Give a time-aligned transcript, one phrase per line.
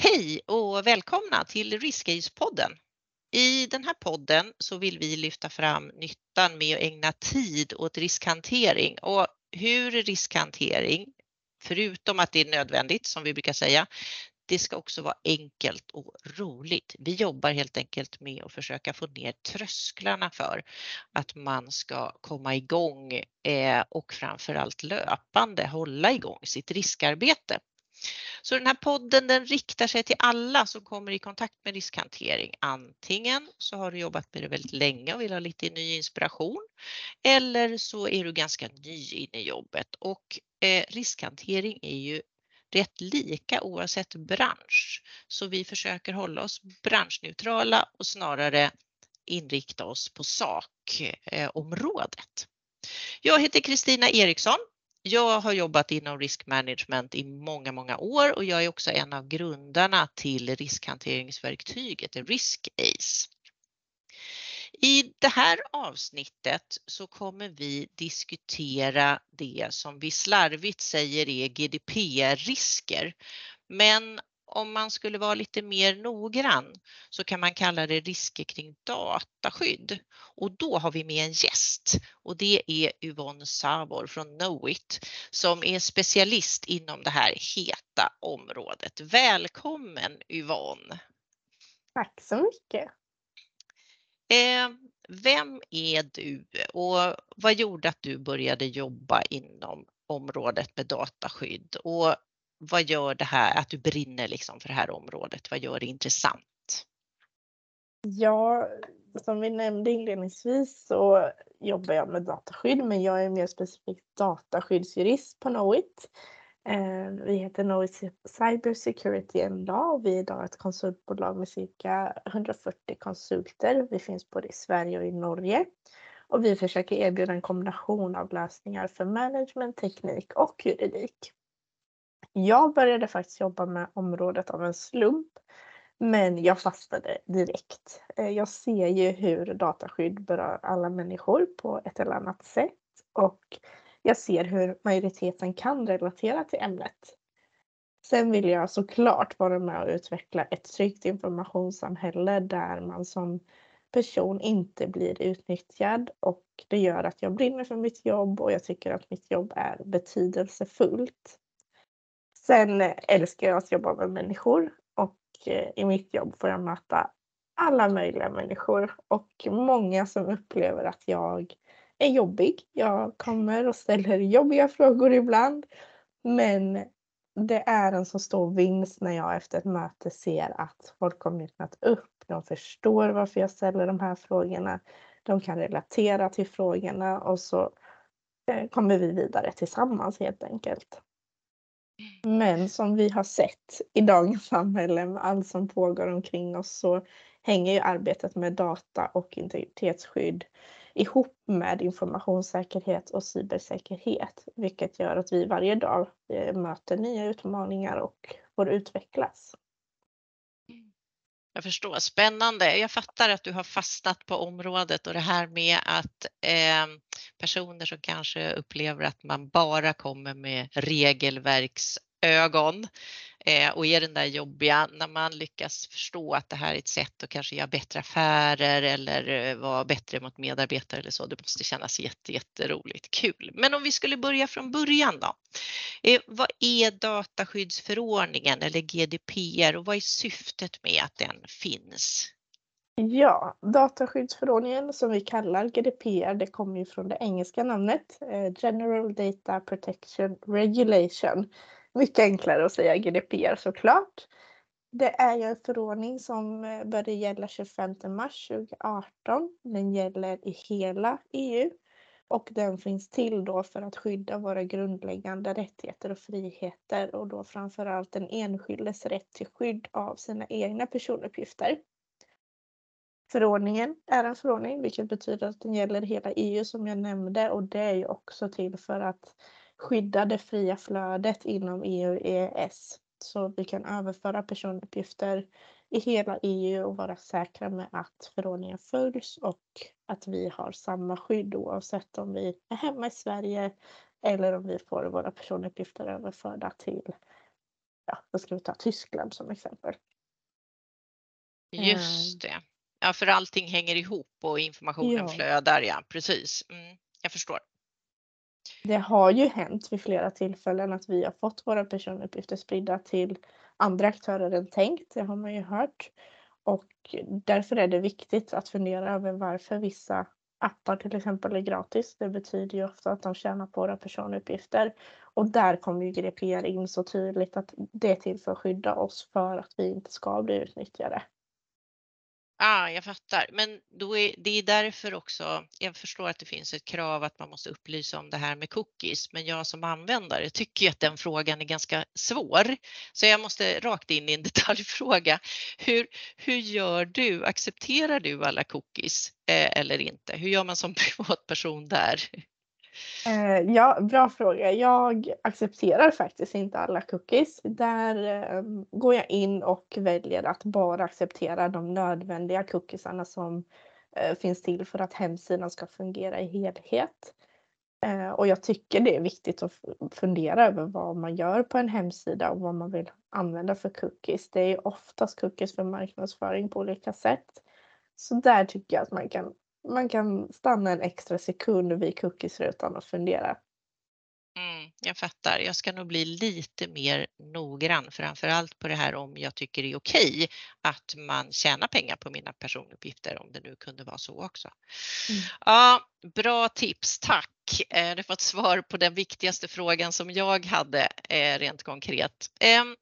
[0.00, 2.76] Hej och välkomna till Riskage-podden.
[3.30, 7.98] I den här podden så vill vi lyfta fram nyttan med att ägna tid åt
[7.98, 11.06] riskhantering och hur riskhantering,
[11.62, 13.86] förutom att det är nödvändigt som vi brukar säga,
[14.46, 16.96] det ska också vara enkelt och roligt.
[16.98, 20.62] Vi jobbar helt enkelt med att försöka få ner trösklarna för
[21.12, 23.12] att man ska komma igång
[23.42, 27.58] eh, och framförallt löpande hålla igång sitt riskarbete.
[28.42, 32.52] Så den här podden den riktar sig till alla som kommer i kontakt med riskhantering.
[32.60, 36.68] Antingen så har du jobbat med det väldigt länge och vill ha lite ny inspiration
[37.24, 42.22] eller så är du ganska ny in i jobbet och eh, riskhantering är ju
[42.70, 45.02] rätt lika oavsett bransch.
[45.28, 48.70] Så vi försöker hålla oss branschneutrala och snarare
[49.26, 52.48] inrikta oss på sakområdet.
[53.20, 54.58] Jag heter Kristina Eriksson
[55.08, 59.12] jag har jobbat inom risk management i många, många år och jag är också en
[59.12, 63.28] av grundarna till riskhanteringsverktyget RiskAce.
[64.72, 73.12] I det här avsnittet så kommer vi diskutera det som vi slarvigt säger är GDPR-risker.
[73.68, 76.74] Men om man skulle vara lite mer noggrann
[77.10, 79.98] så kan man kalla det risker kring dataskydd.
[80.36, 85.64] Och då har vi med en gäst och det är Yvonne Savor från Knowit som
[85.64, 89.00] är specialist inom det här heta området.
[89.00, 91.00] Välkommen Yvonne!
[91.94, 92.90] Tack så mycket!
[94.30, 94.68] Eh,
[95.08, 102.16] vem är du och vad gjorde att du började jobba inom området med dataskydd och
[102.58, 105.50] vad gör det här, att du brinner liksom för det här området?
[105.50, 106.86] Vad gör det intressant?
[108.06, 108.68] Ja,
[109.24, 115.40] som vi nämnde inledningsvis så jobbar jag med dataskydd, men jag är mer specifikt dataskyddsjurist
[115.40, 116.10] på Knowit.
[116.64, 117.94] Ehm, vi heter Knowit
[118.38, 120.02] Cyber Security and Law.
[120.02, 123.86] Vi är idag ett konsultbolag med cirka 140 konsulter.
[123.90, 125.64] Vi finns både i Sverige och i Norge.
[126.28, 131.32] Och vi försöker erbjuda en kombination av lösningar för management, teknik och juridik.
[132.46, 135.28] Jag började faktiskt jobba med området av en slump.
[135.98, 138.00] Men jag fastnade direkt.
[138.16, 142.72] Eh, jag ser ju hur dataskydd berör alla människor på ett eller annat sätt.
[143.12, 143.40] Och
[144.02, 147.18] jag ser hur majoriteten kan relatera till ämnet.
[148.06, 153.40] Sen vill jag såklart vara med och utveckla ett tryggt informationssamhälle där man som
[153.92, 158.64] person inte blir utnyttjad och det gör att jag brinner för mitt jobb och jag
[158.64, 161.38] tycker att mitt jobb är betydelsefullt.
[162.48, 165.16] Sen eh, älskar jag att jobba med människor och
[165.46, 167.10] eh, i mitt jobb får jag möta
[167.56, 171.54] alla möjliga människor och många som upplever att jag
[171.98, 172.60] är jobbig.
[172.72, 175.66] Jag kommer och ställer jobbiga frågor ibland.
[176.24, 176.84] Men
[177.34, 181.30] det är en så stor vinst när jag efter ett möte ser att folk har
[181.30, 182.24] mjuknat upp.
[182.26, 184.80] De förstår varför jag ställer de här frågorna.
[185.22, 187.70] De kan relatera till frågorna och så
[188.46, 191.02] eh, kommer vi vidare tillsammans helt enkelt.
[192.22, 197.00] Men som vi har sett i dagens samhälle med allt som pågår omkring oss så
[197.42, 200.44] hänger ju arbetet med data och integritetsskydd
[200.94, 207.96] ihop med informationssäkerhet och cybersäkerhet, vilket gör att vi varje dag eh, möter nya utmaningar
[207.96, 209.54] och får utvecklas.
[211.58, 212.76] Jag förstår, spännande.
[212.76, 216.86] Jag fattar att du har fastnat på området och det här med att eh,
[217.38, 222.86] personer som kanske upplever att man bara kommer med regelverksögon
[223.44, 226.88] eh, och är den där jobbiga när man lyckas förstå att det här är ett
[226.88, 231.26] sätt att kanske göra bättre affärer eller eh, vara bättre mot medarbetare eller så.
[231.26, 233.50] Det måste kännas jätte, jätteroligt, kul.
[233.54, 235.34] Men om vi skulle börja från början då.
[236.02, 242.32] Eh, vad är dataskyddsförordningen eller GDPR och vad är syftet med att den finns?
[243.00, 249.14] Ja, dataskyddsförordningen som vi kallar GDPR, det kommer ju från det engelska namnet eh, General
[249.14, 251.48] Data Protection Regulation.
[251.98, 254.26] Mycket enklare att säga GDPR såklart.
[254.92, 259.58] Det är ju en förordning som började gälla 25 mars 2018.
[259.64, 261.70] Den gäller i hela EU
[262.28, 267.44] och den finns till då för att skydda våra grundläggande rättigheter och friheter och då
[267.44, 271.78] framförallt den enskildes rätt till skydd av sina egna personuppgifter.
[273.32, 277.62] Förordningen är en förordning vilket betyder att den gäller hela EU som jag nämnde och
[277.62, 279.34] det är ju också till för att
[279.78, 285.46] skydda det fria flödet inom EU EES så vi kan överföra personuppgifter
[285.90, 289.62] i hela EU och vara säkra med att förordningen följs och
[290.06, 293.70] att vi har samma skydd oavsett om vi är hemma i Sverige
[294.22, 297.14] eller om vi får våra personuppgifter överförda till
[298.06, 299.94] ja, då ska vi ta Tyskland som exempel.
[301.70, 302.62] Just det.
[303.00, 305.28] Ja, för allting hänger ihop och informationen Ja.
[305.28, 306.64] flödar, ja precis.
[306.68, 307.58] Mm, jag förstår.
[308.84, 313.38] Det har ju hänt vid flera tillfällen att vi har fått våra personuppgifter spridda till
[313.76, 315.14] andra aktörer än tänkt.
[315.14, 316.10] Det har man ju hört.
[316.64, 316.84] Och
[317.44, 320.26] därför är det viktigt att fundera över varför vissa
[320.58, 322.16] appar till exempel är gratis.
[322.18, 324.94] Det betyder ju ofta att de tjänar på våra personuppgifter.
[325.34, 328.94] Och där kommer ju GDPR in så tydligt att det är till för att skydda
[328.94, 331.22] oss för att vi inte ska bli utnyttjade.
[332.60, 336.74] Ah, jag fattar, men då är, det är därför också, jag förstår att det finns
[336.74, 340.50] ett krav att man måste upplysa om det här med cookies, men jag som användare
[340.50, 342.76] tycker ju att den frågan är ganska svår.
[343.12, 345.40] Så jag måste rakt in i en detaljfråga.
[345.78, 346.06] Hur,
[346.36, 347.44] hur gör du?
[347.44, 350.36] Accepterar du alla cookies eh, eller inte?
[350.36, 352.20] Hur gör man som privatperson där?
[353.26, 354.72] Eh, ja, bra fråga.
[354.72, 357.60] Jag accepterar faktiskt inte alla cookies.
[357.64, 363.64] Där eh, går jag in och väljer att bara acceptera de nödvändiga cookiesarna som
[364.16, 367.34] eh, finns till för att hemsidan ska fungera i helhet.
[368.06, 369.72] Eh, och jag tycker det är viktigt att
[370.10, 374.50] fundera över vad man gör på en hemsida och vad man vill använda för cookies.
[374.50, 377.62] Det är oftast cookies för marknadsföring på olika sätt.
[378.16, 379.54] Så där tycker jag att man kan
[379.88, 383.56] man kan stanna en extra sekund vid cookiesrutan och fundera.
[384.58, 385.58] Mm, jag fattar.
[385.58, 389.82] Jag ska nog bli lite mer noggrann, framför allt på det här om jag tycker
[389.82, 390.48] det är okej
[390.82, 394.68] att man tjänar pengar på mina personuppgifter, om det nu kunde vara så också.
[395.30, 395.42] Mm.
[395.66, 396.00] Ja,
[396.34, 397.50] bra tips, tack.
[397.90, 402.50] Eh, Du har fått svar på den viktigaste frågan som jag hade eh, rent konkret.
[402.60, 402.96] Em,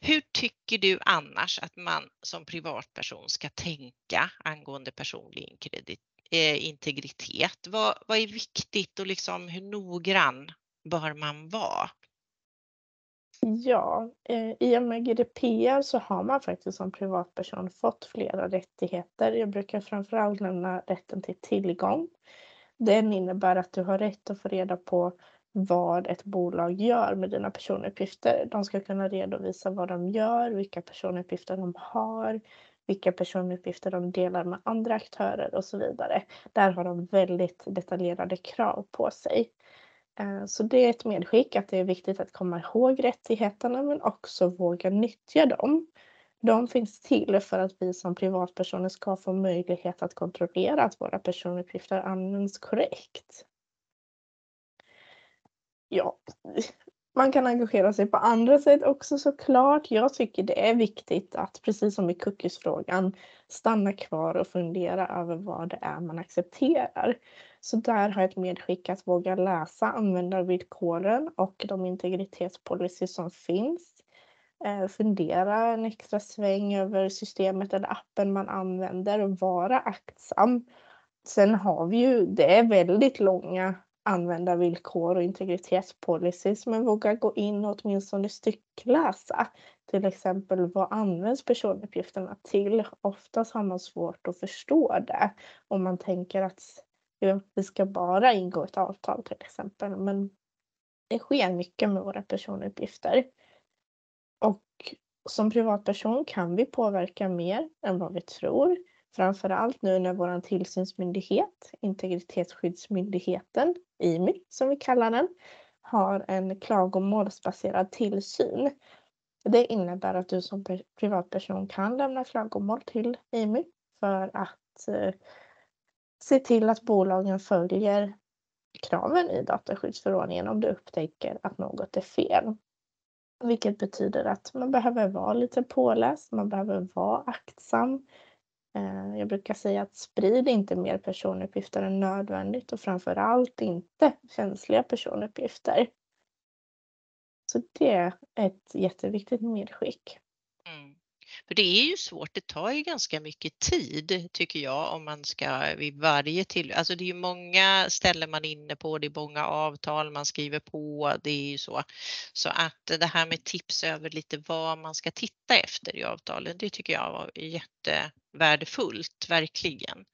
[0.00, 5.42] Hur tycker du annars att man som privatperson ska tänka angående personlig
[6.32, 7.66] eh, integritet?
[7.68, 10.52] Vad, vad är viktigt och liksom hur noggrann
[10.90, 11.90] bör man vara?
[13.46, 19.32] Ja, eh, i och med GDPR så har man faktiskt som privatperson fått flera rättigheter.
[19.32, 22.08] Jag brukar framförallt nämna rätten till tillgång.
[22.78, 25.12] Den innebär att du har rätt att få reda på
[25.52, 28.48] vad ett bolag gör med dina personuppgifter.
[28.50, 32.40] De ska kunna redovisa vad de gör, vilka personuppgifter de har,
[32.86, 36.22] vilka personuppgifter de delar med andra aktörer och så vidare.
[36.52, 39.50] Där har de väldigt detaljerade krav på sig.
[40.18, 44.02] Eh, så det är ett medskick att det är viktigt att komma ihåg rättigheterna men
[44.02, 45.86] också våga nyttja dem.
[46.40, 51.18] De finns till för att vi som privatpersoner ska få möjlighet att kontrollera att våra
[51.18, 53.46] personuppgifter används korrekt.
[55.88, 56.18] Ja,
[57.14, 59.90] man kan engagera sig på andra sätt också såklart.
[59.90, 63.12] Jag tycker det är viktigt att precis som i cookiesfrågan
[63.48, 67.16] stanna kvar och fundera över vad det är man accepterar.
[67.60, 73.92] Så där har jag ett medskick att våga läsa användarvillkoren och de integritetspolicy som finns.
[74.64, 80.66] Eh, fundera en extra sväng över systemet eller appen man använder och vara aktsam.
[81.26, 87.64] Sen har vi ju, det är väldigt långa användarvillkor och integritetspolicies men våga gå in
[87.64, 89.48] och åtminstone styckläsa.
[89.90, 92.84] Till exempel vad används personuppgifterna till?
[93.00, 95.30] Oftast har man svårt att förstå det
[95.68, 96.62] om man tänker att
[97.54, 99.96] vi ska bara ingå ett avtal till exempel.
[99.96, 100.30] Men
[101.08, 103.24] det sker mycket med våra personuppgifter.
[104.38, 104.62] Och
[105.30, 108.76] som privatperson kan vi påverka mer än vad vi tror.
[109.14, 115.28] Framför allt nu när vår tillsynsmyndighet, Integritetsskyddsmyndigheten, IMY som vi kallar den,
[115.80, 118.70] har en klagomålsbaserad tillsyn.
[119.44, 120.64] Det innebär att du som
[121.00, 123.64] privatperson kan lämna klagomål till IMY
[124.00, 125.14] för att eh,
[126.22, 128.14] se till att bolagen följer
[128.82, 132.56] kraven i dataskyddsförordningen om du upptäcker att något är fel.
[133.44, 138.06] Vilket betyder att man behöver vara lite påläst, man behöver vara aktsam.
[138.74, 144.12] Eh, jag brukar säga att sprid inte mer personuppgifter än nödvändigt och framför allt inte
[144.36, 145.88] känsliga personuppgifter.
[147.52, 150.18] Så det är ett jätteviktigt medskick.
[150.66, 150.94] Mm.
[151.48, 155.24] För det är ju svårt, det tar ju ganska mycket tid tycker jag om man
[155.24, 159.06] ska vid varje till, alltså det är ju många ställen man är inne på, det
[159.06, 161.82] är många avtal man skriver på, det är ju så.
[162.32, 166.58] Så att det här med tips över lite vad man ska titta efter i avtalen,
[166.58, 170.04] det tycker jag var jätte värdefullt, verkligen.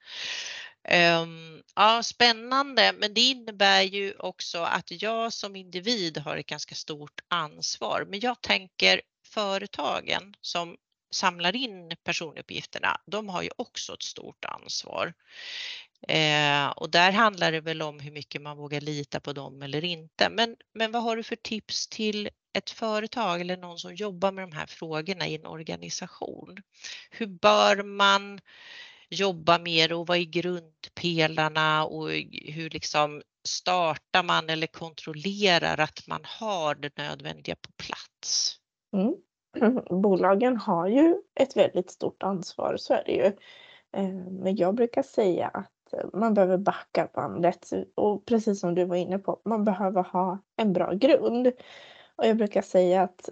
[0.84, 6.74] Ehm, ja, spännande, men det innebär ju också att jag som individ har ett ganska
[6.74, 8.06] stort ansvar.
[8.08, 10.76] Men jag tänker företagen som
[11.10, 15.14] samlar in personuppgifterna, de har ju också ett stort ansvar.
[16.08, 19.84] Eh, och där handlar det väl om hur mycket man vågar lita på dem eller
[19.84, 20.28] inte.
[20.30, 24.48] Men, men vad har du för tips till ett företag eller någon som jobbar med
[24.48, 26.56] de här frågorna i en organisation,
[27.10, 28.40] hur bör man
[29.10, 36.20] jobba mer och vad är grundpelarna och hur liksom startar man eller kontrollerar att man
[36.24, 38.56] har det nödvändiga på plats?
[38.92, 39.14] Mm.
[40.02, 43.24] Bolagen har ju ett väldigt stort ansvar, så är det ju.
[43.96, 45.72] Eh, men jag brukar säga att
[46.12, 50.72] man behöver backa bandet och precis som du var inne på, man behöver ha en
[50.72, 51.52] bra grund.
[52.18, 53.28] Och jag brukar säga att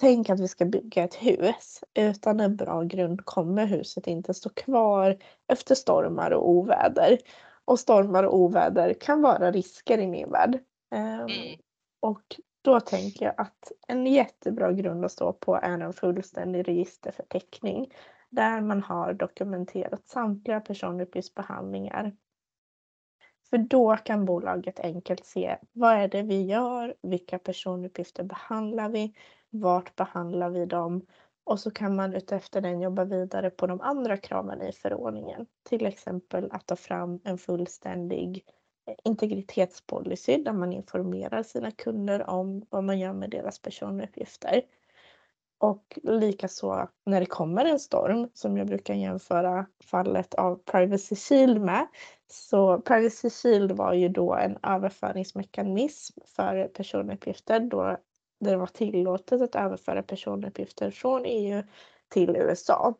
[0.00, 1.84] tänk att vi ska bygga ett hus.
[1.94, 7.18] Utan en bra grund kommer huset inte stå kvar efter stormar och oväder.
[7.64, 10.58] Och stormar och oväder kan vara risker i min värld.
[10.94, 11.30] Mm.
[12.00, 12.22] Och
[12.62, 17.92] då tänker jag att en jättebra grund att stå på är en fullständig registerförteckning
[18.30, 22.12] där man har dokumenterat samtliga personuppgiftsbehandlingar.
[23.50, 29.14] För då kan bolaget enkelt se vad är det vi gör, vilka personuppgifter behandlar vi,
[29.50, 31.06] vart behandlar vi dem
[31.44, 35.46] och så kan man utefter den jobba vidare på de andra kraven i förordningen.
[35.62, 38.44] Till exempel att ta fram en fullständig
[38.86, 44.62] eh, integritetspolicy där man informerar sina kunder om vad man gör med deras personuppgifter.
[45.60, 51.60] Och likaså när det kommer en storm som jag brukar jämföra fallet av Privacy Shield
[51.60, 51.86] med.
[52.26, 57.96] Så Privacy Shield var ju då en överföringsmekanism för personuppgifter då
[58.40, 61.62] det var tillåtet att överföra personuppgifter från EU
[62.08, 62.94] till USA.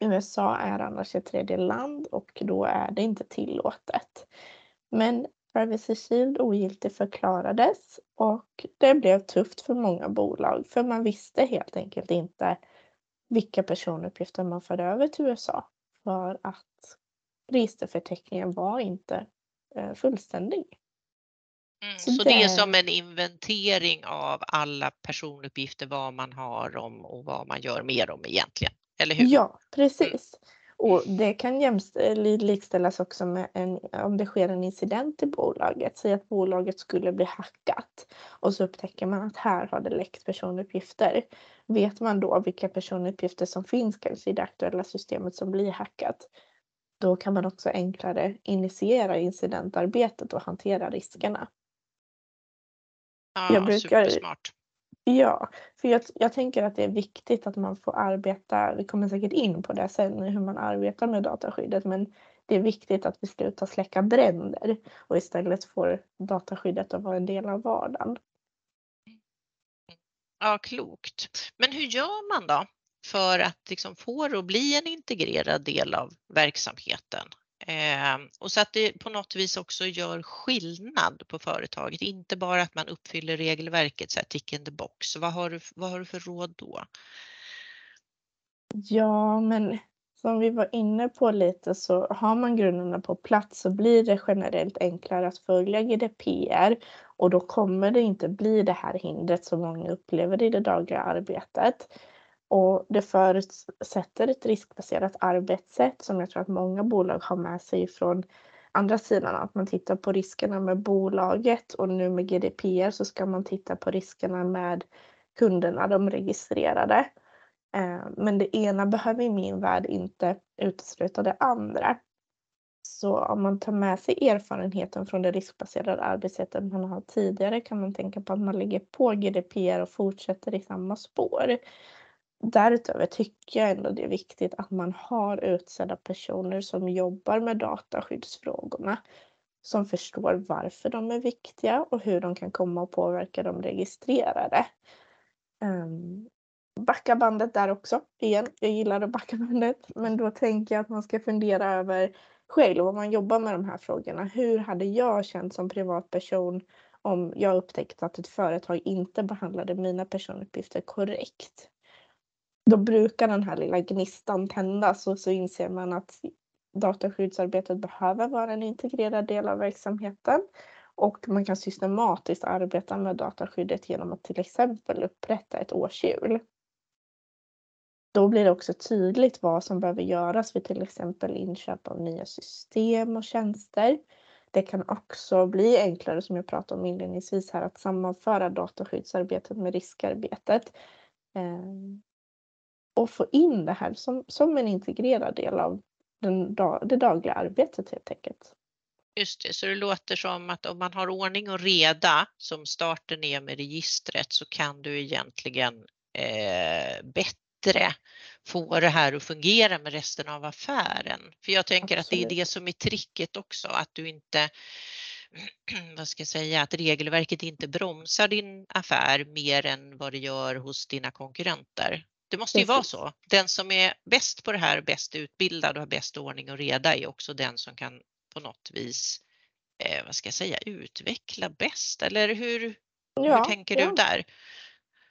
[0.00, 4.26] USA är annars ett tredje land och då är det inte tillåtet.
[4.90, 5.26] Men
[5.56, 12.10] Privacy Shield ogiltigförklarades och det blev tufft för många bolag för man visste helt enkelt
[12.10, 12.58] inte
[13.28, 15.68] vilka personuppgifter man förde över till USA
[16.04, 16.96] för att
[17.52, 19.26] registerförteckningen var inte
[19.76, 20.64] eh, fullständig.
[21.82, 22.30] Mm, så, så det...
[22.30, 27.60] det är som en inventering av alla personuppgifter, vad man har om och vad man
[27.60, 29.26] gör med dem egentligen, eller hur?
[29.26, 29.58] Ja, mm.
[29.70, 30.34] precis.
[30.34, 30.65] Mm.
[30.78, 31.80] Och det kan
[32.38, 35.98] likställas också med en, om det sker en incident i bolaget.
[35.98, 38.06] Säg att bolaget skulle bli hackat
[38.40, 41.22] och så upptäcker man att här har det läckt personuppgifter.
[41.66, 46.28] Vet man då vilka personuppgifter som finns kanske i det aktuella systemet som blir hackat,
[47.00, 51.48] då kan man också enklare initiera incidentarbetet och hantera riskerna.
[53.34, 54.52] Ja, jag brukar, supersmart.
[55.08, 59.08] Ja, för jag, jag tänker att det är viktigt att man får arbeta, vi kommer
[59.08, 62.14] säkert in på det sen hur man arbetar med dataskyddet, men
[62.46, 67.26] det är viktigt att vi slutar släcka bränder och istället får dataskyddet att vara en
[67.26, 68.16] del av vardagen.
[70.38, 71.52] Ja, klokt.
[71.56, 72.66] Men hur gör man då
[73.06, 77.28] för att liksom få det att bli en integrerad del av verksamheten?
[77.66, 82.62] Eh, och så att det på något vis också gör skillnad på företaget, inte bara
[82.62, 85.16] att man uppfyller regelverket, så här, tick in the box.
[85.16, 86.84] Vad har, du, vad har du för råd då?
[88.74, 89.78] Ja, men
[90.20, 94.20] som vi var inne på lite så har man grunderna på plats så blir det
[94.26, 96.76] generellt enklare att följa GDPR
[97.16, 101.00] och då kommer det inte bli det här hindret som många upplever i det dagliga
[101.00, 101.88] arbetet.
[102.48, 107.86] Och det förutsätter ett riskbaserat arbetssätt som jag tror att många bolag har med sig
[107.86, 108.22] från
[108.72, 109.36] andra sidan.
[109.36, 113.76] Att man tittar på riskerna med bolaget och nu med GDPR så ska man titta
[113.76, 114.84] på riskerna med
[115.38, 117.06] kunderna, de registrerade.
[117.76, 121.98] Eh, men det ena behöver i min värld inte utesluta det andra.
[122.82, 127.80] Så om man tar med sig erfarenheten från det riskbaserade arbetssättet man har tidigare kan
[127.80, 131.56] man tänka på att man lägger på GDPR och fortsätter i samma spår.
[132.42, 137.58] Därutöver tycker jag ändå det är viktigt att man har utsedda personer som jobbar med
[137.58, 138.98] dataskyddsfrågorna.
[139.62, 144.66] Som förstår varför de är viktiga och hur de kan komma att påverka de registrerade.
[145.64, 146.28] Um,
[146.80, 148.00] backa bandet där också.
[148.20, 149.86] Igen, jag gillar att backa bandet.
[149.94, 152.16] Men då tänker jag att man ska fundera över
[152.48, 154.24] själv om man jobbar med de här frågorna.
[154.24, 156.60] Hur hade jag känt som privatperson
[157.02, 161.70] om jag upptäckte att ett företag inte behandlade mina personuppgifter korrekt?
[162.70, 166.20] Då brukar den här lilla gnistan tändas och så inser man att
[166.74, 170.40] dataskyddsarbetet behöver vara en integrerad del av verksamheten
[170.94, 176.38] och man kan systematiskt arbeta med dataskyddet genom att till exempel upprätta ett årshjul.
[178.14, 182.26] Då blir det också tydligt vad som behöver göras vid till exempel inköp av nya
[182.26, 183.98] system och tjänster.
[184.50, 189.72] Det kan också bli enklare, som jag pratade om inledningsvis här, att sammanföra dataskyddsarbetet med
[189.72, 190.72] riskarbetet.
[191.34, 191.62] Eh,
[192.96, 195.82] och få in det här som, som en integrerad del av
[196.20, 198.52] den, det dagliga arbetet helt enkelt.
[199.18, 203.24] Just det, så det låter som att om man har ordning och reda som starten
[203.24, 205.74] är med registret så kan du egentligen
[206.18, 207.94] eh, bättre
[208.46, 211.20] få det här att fungera med resten av affären.
[211.44, 212.24] För jag tänker Absolut.
[212.24, 214.50] att det är det som är tricket också, att du inte
[215.96, 220.54] vad ska jag säga, att regelverket inte bromsar din affär mer än vad det gör
[220.54, 222.04] hos dina konkurrenter.
[222.28, 222.94] Det måste ju Precis.
[222.94, 223.12] vara så.
[223.30, 226.96] Den som är bäst på det här, bäst utbildad och har bäst ordning och reda
[226.96, 228.00] är också den som kan
[228.34, 229.20] på något vis,
[229.78, 232.02] eh, vad ska jag säga, utveckla bäst.
[232.02, 232.74] Eller hur,
[233.14, 233.86] ja, hur tänker ja.
[233.86, 234.24] du där?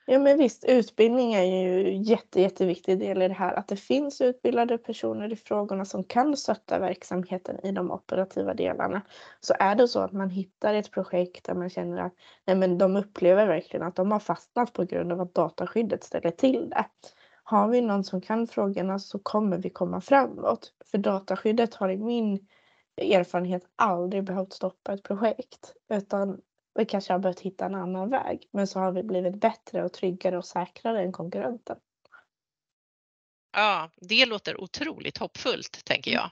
[0.07, 3.53] Ja men visst, utbildning är ju jätte, jätteviktig del i det här.
[3.53, 9.01] Att det finns utbildade personer i frågorna som kan stötta verksamheten i de operativa delarna.
[9.39, 12.13] Så är det så att man hittar ett projekt där man känner att
[12.47, 16.31] nej, men de upplever verkligen att de har fastnat på grund av att dataskyddet ställer
[16.31, 16.85] till det.
[17.43, 20.73] Har vi någon som kan frågorna så kommer vi komma framåt.
[20.91, 22.47] För dataskyddet har i min
[22.97, 25.73] erfarenhet aldrig behövt stoppa ett projekt.
[25.89, 26.41] Utan
[26.75, 28.47] vi kanske har behövt hitta en annan väg.
[28.51, 31.77] Men så har vi blivit bättre och tryggare och säkrare än konkurrenten.
[33.51, 36.31] Ja, det låter otroligt hoppfullt tänker jag.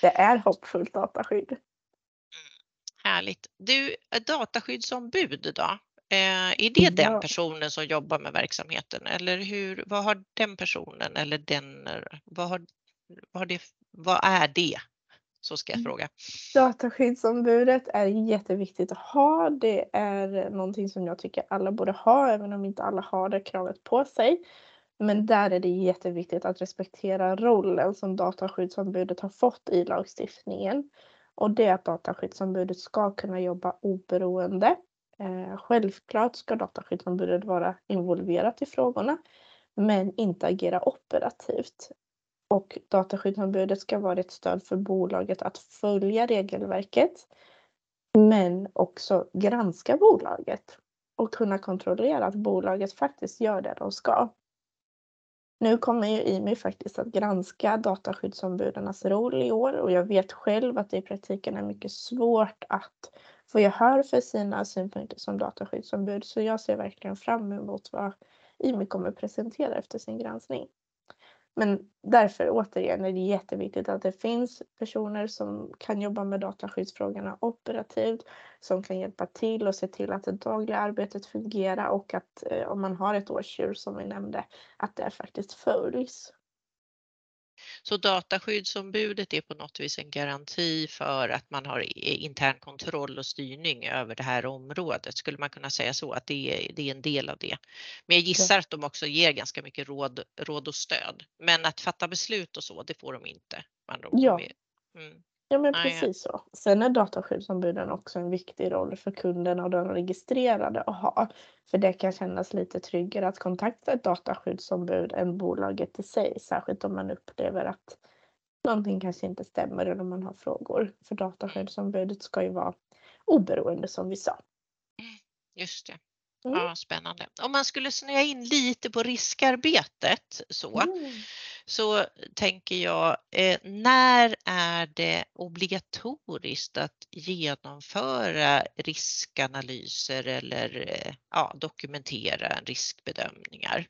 [0.00, 1.50] Det är hoppfullt dataskydd.
[1.52, 1.62] Mm,
[3.04, 3.46] härligt.
[3.58, 5.78] Du, dataskyddsombud då?
[6.08, 11.16] Eh, är det den personen som jobbar med verksamheten eller hur, vad har den personen
[11.16, 11.88] eller den,
[12.24, 12.66] vad, har,
[13.32, 14.76] vad, har det, vad är det?
[15.44, 15.84] Så ska jag mm.
[15.84, 16.08] fråga.
[16.54, 19.50] Dataskyddsombudet är jätteviktigt att ha.
[19.50, 23.40] Det är någonting som jag tycker alla borde ha, även om inte alla har det
[23.40, 24.42] kravet på sig.
[24.98, 30.90] Men där är det jätteviktigt att respektera rollen som dataskyddsombudet har fått i lagstiftningen.
[31.34, 34.76] Och det är att dataskyddsombudet ska kunna jobba oberoende.
[35.18, 39.18] Eh, självklart ska dataskyddsombudet vara involverat i frågorna
[39.74, 41.90] men inte agera operativt.
[42.52, 47.26] Och dataskyddsombudet ska vara ett stöd för bolaget att följa regelverket.
[48.18, 50.78] Men också granska bolaget
[51.16, 54.28] och kunna kontrollera att bolaget faktiskt gör det de ska.
[55.60, 60.78] Nu kommer ju IMI faktiskt att granska dataskyddsombudens roll i år och jag vet själv
[60.78, 63.12] att det i praktiken är mycket svårt att
[63.46, 68.12] få gehör för sina synpunkter som dataskyddsombud så jag ser verkligen fram emot vad
[68.58, 70.68] IMI kommer presentera efter sin granskning.
[71.54, 77.38] Men därför återigen är det jätteviktigt att det finns personer som kan jobba med dataskyddsfrågorna
[77.40, 78.20] operativt,
[78.60, 82.68] som kan hjälpa till och se till att det dagliga arbetet fungerar och att eh,
[82.68, 84.44] om man har ett årsdjur som vi nämnde,
[84.76, 86.32] att det faktiskt följs.
[87.82, 93.26] Så dataskyddsombudet är på något vis en garanti för att man har intern kontroll och
[93.26, 95.18] styrning över det här området.
[95.18, 97.56] Skulle man kunna säga så att det är, det är en del av det.
[98.06, 101.24] Men jag gissar att de också ger ganska mycket råd, råd och stöd.
[101.38, 103.64] Men att fatta beslut och så, det får de inte.
[104.12, 104.40] Ja.
[104.98, 105.22] Mm.
[105.52, 106.42] Ja men precis så.
[106.52, 111.28] Sen är dataskyddsombuden också en viktig roll för kunderna och de registrerade att ha.
[111.70, 116.40] För det kan kännas lite tryggare att kontakta ett dataskyddsombud än bolaget i sig.
[116.40, 117.98] Särskilt om man upplever att
[118.64, 120.92] någonting kanske inte stämmer eller om man har frågor.
[121.04, 122.74] För dataskyddsombudet ska ju vara
[123.24, 124.38] oberoende som vi sa.
[125.54, 125.98] Just det.
[126.48, 126.58] Mm.
[126.58, 127.26] Ja, spännande.
[127.42, 131.12] Om man skulle snöa in lite på riskarbetet så, mm.
[131.64, 142.48] Så tänker jag, eh, när är det obligatoriskt att genomföra riskanalyser eller eh, ja, dokumentera
[142.64, 143.86] riskbedömningar?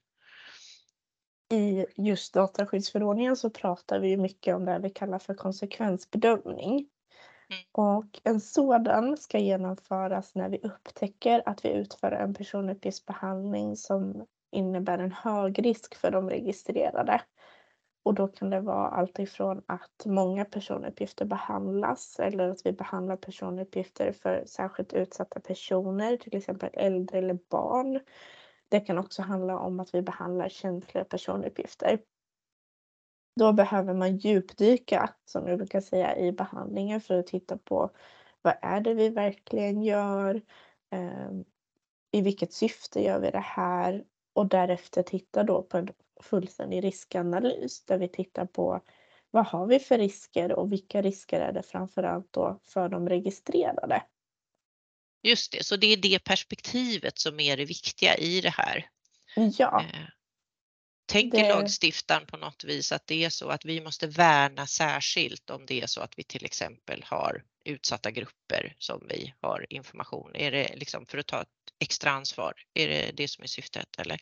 [1.52, 6.88] I just dataskyddsförordningen så pratar vi mycket om det vi kallar för konsekvensbedömning.
[7.50, 7.62] Mm.
[7.72, 14.98] Och en sådan ska genomföras när vi upptäcker att vi utför en personuppgiftsbehandling som innebär
[14.98, 17.22] en hög risk för de registrerade.
[18.04, 23.16] Och då kan det vara allt ifrån att många personuppgifter behandlas eller att vi behandlar
[23.16, 28.00] personuppgifter för särskilt utsatta personer, till exempel äldre eller barn.
[28.68, 31.98] Det kan också handla om att vi behandlar känsliga personuppgifter.
[33.40, 37.90] Då behöver man djupdyka, som jag brukar säga, i behandlingen för att titta på
[38.42, 40.42] vad är det vi verkligen gör?
[40.90, 41.44] Ehm,
[42.12, 44.04] I vilket syfte gör vi det här?
[44.32, 45.88] Och därefter titta då på en
[46.20, 48.80] fullständig riskanalys där vi tittar på
[49.30, 54.02] vad har vi för risker och vilka risker är det framförallt då för de registrerade?
[55.22, 58.86] Just det, så det är det perspektivet som är det viktiga i det här.
[59.58, 59.80] Ja.
[59.80, 60.08] Eh,
[61.06, 61.48] Tänker det...
[61.48, 65.80] lagstiftaren på något vis att det är så att vi måste värna särskilt om det
[65.80, 70.36] är så att vi till exempel har utsatta grupper som vi har information?
[70.36, 72.52] Är det liksom för att ta ett extra ansvar?
[72.74, 74.18] Är det det som är syftet eller?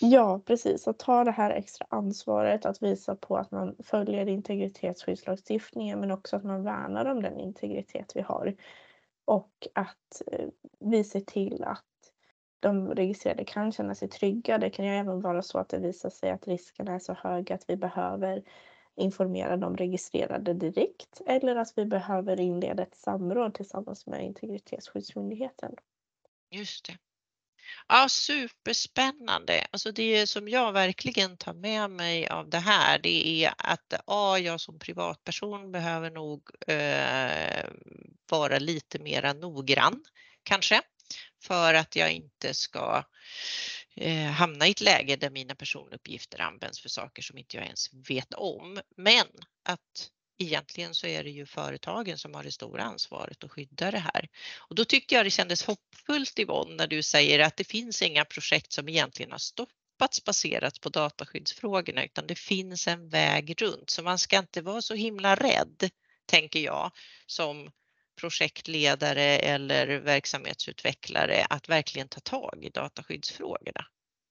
[0.00, 0.88] Ja, precis.
[0.88, 6.36] Att ta det här extra ansvaret att visa på att man följer integritetsskyddslagstiftningen men också
[6.36, 8.54] att man värnar om den integritet vi har.
[9.24, 10.46] Och att eh,
[10.80, 11.84] vi ser till att
[12.60, 14.58] de registrerade kan känna sig trygga.
[14.58, 17.54] Det kan ju även vara så att det visar sig att riskerna är så höga
[17.54, 18.42] att vi behöver
[18.96, 25.74] informera de registrerade direkt eller att vi behöver inleda ett samråd tillsammans med Integritetsskyddsmyndigheten.
[26.50, 26.98] Just det.
[27.88, 29.66] Ja, superspännande.
[29.70, 34.38] Alltså det som jag verkligen tar med mig av det här, det är att ja,
[34.38, 37.64] jag som privatperson behöver nog eh,
[38.30, 40.04] vara lite mera noggrann
[40.42, 40.82] kanske
[41.42, 43.04] för att jag inte ska
[43.94, 47.92] eh, hamna i ett läge där mina personuppgifter används för saker som inte jag ens
[48.08, 48.80] vet om.
[48.96, 49.26] Men
[49.62, 53.98] att egentligen så är det ju företagen som har det stora ansvaret att skydda det
[53.98, 54.28] här.
[54.58, 58.24] Och då tyckte jag det kändes hoppfullt Yvonne när du säger att det finns inga
[58.24, 64.02] projekt som egentligen har stoppats baserat på dataskyddsfrågorna utan det finns en väg runt så
[64.02, 65.90] man ska inte vara så himla rädd
[66.26, 66.90] tänker jag
[67.26, 67.70] som
[68.20, 73.86] projektledare eller verksamhetsutvecklare att verkligen ta tag i dataskyddsfrågorna?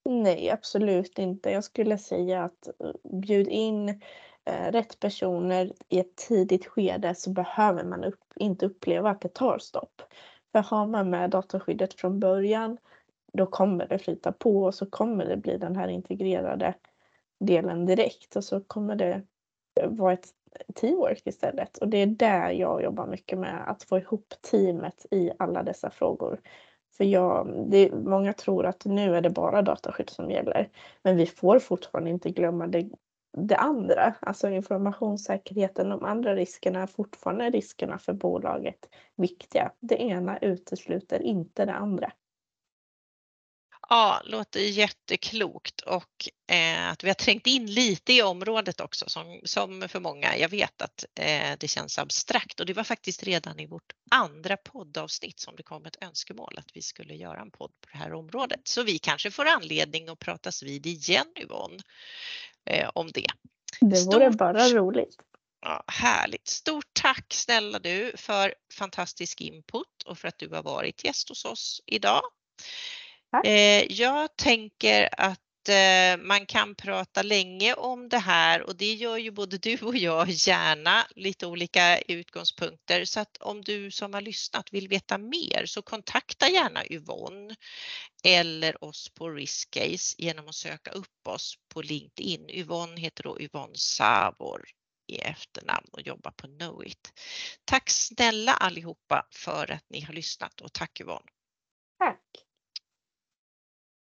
[0.09, 1.49] Nej, absolut inte.
[1.49, 4.01] Jag skulle säga att eh, bjud in
[4.45, 9.33] Eh, rätt personer i ett tidigt skede så behöver man upp, inte uppleva att det
[9.33, 10.01] tar stopp.
[10.51, 12.77] För har man med dataskyddet från början
[13.33, 16.73] då kommer det flyta på och så kommer det bli den här integrerade
[17.39, 19.21] delen direkt och så kommer det
[19.83, 20.27] vara ett
[20.75, 21.77] teamwork istället.
[21.77, 25.89] Och det är där jag jobbar mycket med, att få ihop teamet i alla dessa
[25.89, 26.39] frågor.
[26.97, 30.69] För jag, det, många tror att nu är det bara dataskydd som gäller.
[31.03, 32.89] Men vi får fortfarande inte glömma det,
[33.37, 39.71] det andra, alltså informationssäkerheten, de andra riskerna är fortfarande riskerna för bolaget viktiga.
[39.79, 42.11] Det ena utesluter inte det andra.
[43.89, 49.41] Ja, låter jätteklokt och eh, att vi har trängt in lite i området också som,
[49.43, 50.37] som för många.
[50.37, 54.57] Jag vet att eh, det känns abstrakt och det var faktiskt redan i vårt andra
[54.57, 58.13] poddavsnitt som det kom ett önskemål att vi skulle göra en podd på det här
[58.13, 58.61] området.
[58.63, 61.79] Så vi kanske får anledning att pratas vid igen Yvonne
[62.65, 63.27] eh, om det.
[63.81, 64.37] Det vore Stort...
[64.37, 65.17] bara roligt.
[65.61, 66.47] Ja, härligt.
[66.47, 71.45] Stort tack snälla du för fantastisk input och för att du har varit gäst hos
[71.45, 72.21] oss idag.
[73.45, 79.17] Eh, jag tänker att Eh, man kan prata länge om det här och det gör
[79.17, 83.05] ju både du och jag gärna, lite olika utgångspunkter.
[83.05, 87.55] Så att om du som har lyssnat vill veta mer så kontakta gärna Yvonne
[88.23, 92.49] eller oss på Riskcase genom att söka upp oss på LinkedIn.
[92.49, 94.65] Yvonne heter då Yvonne Savor
[95.07, 97.13] i efternamn och jobbar på Knowit.
[97.65, 101.25] Tack snälla allihopa för att ni har lyssnat och tack Yvonne.
[101.99, 102.44] Tack.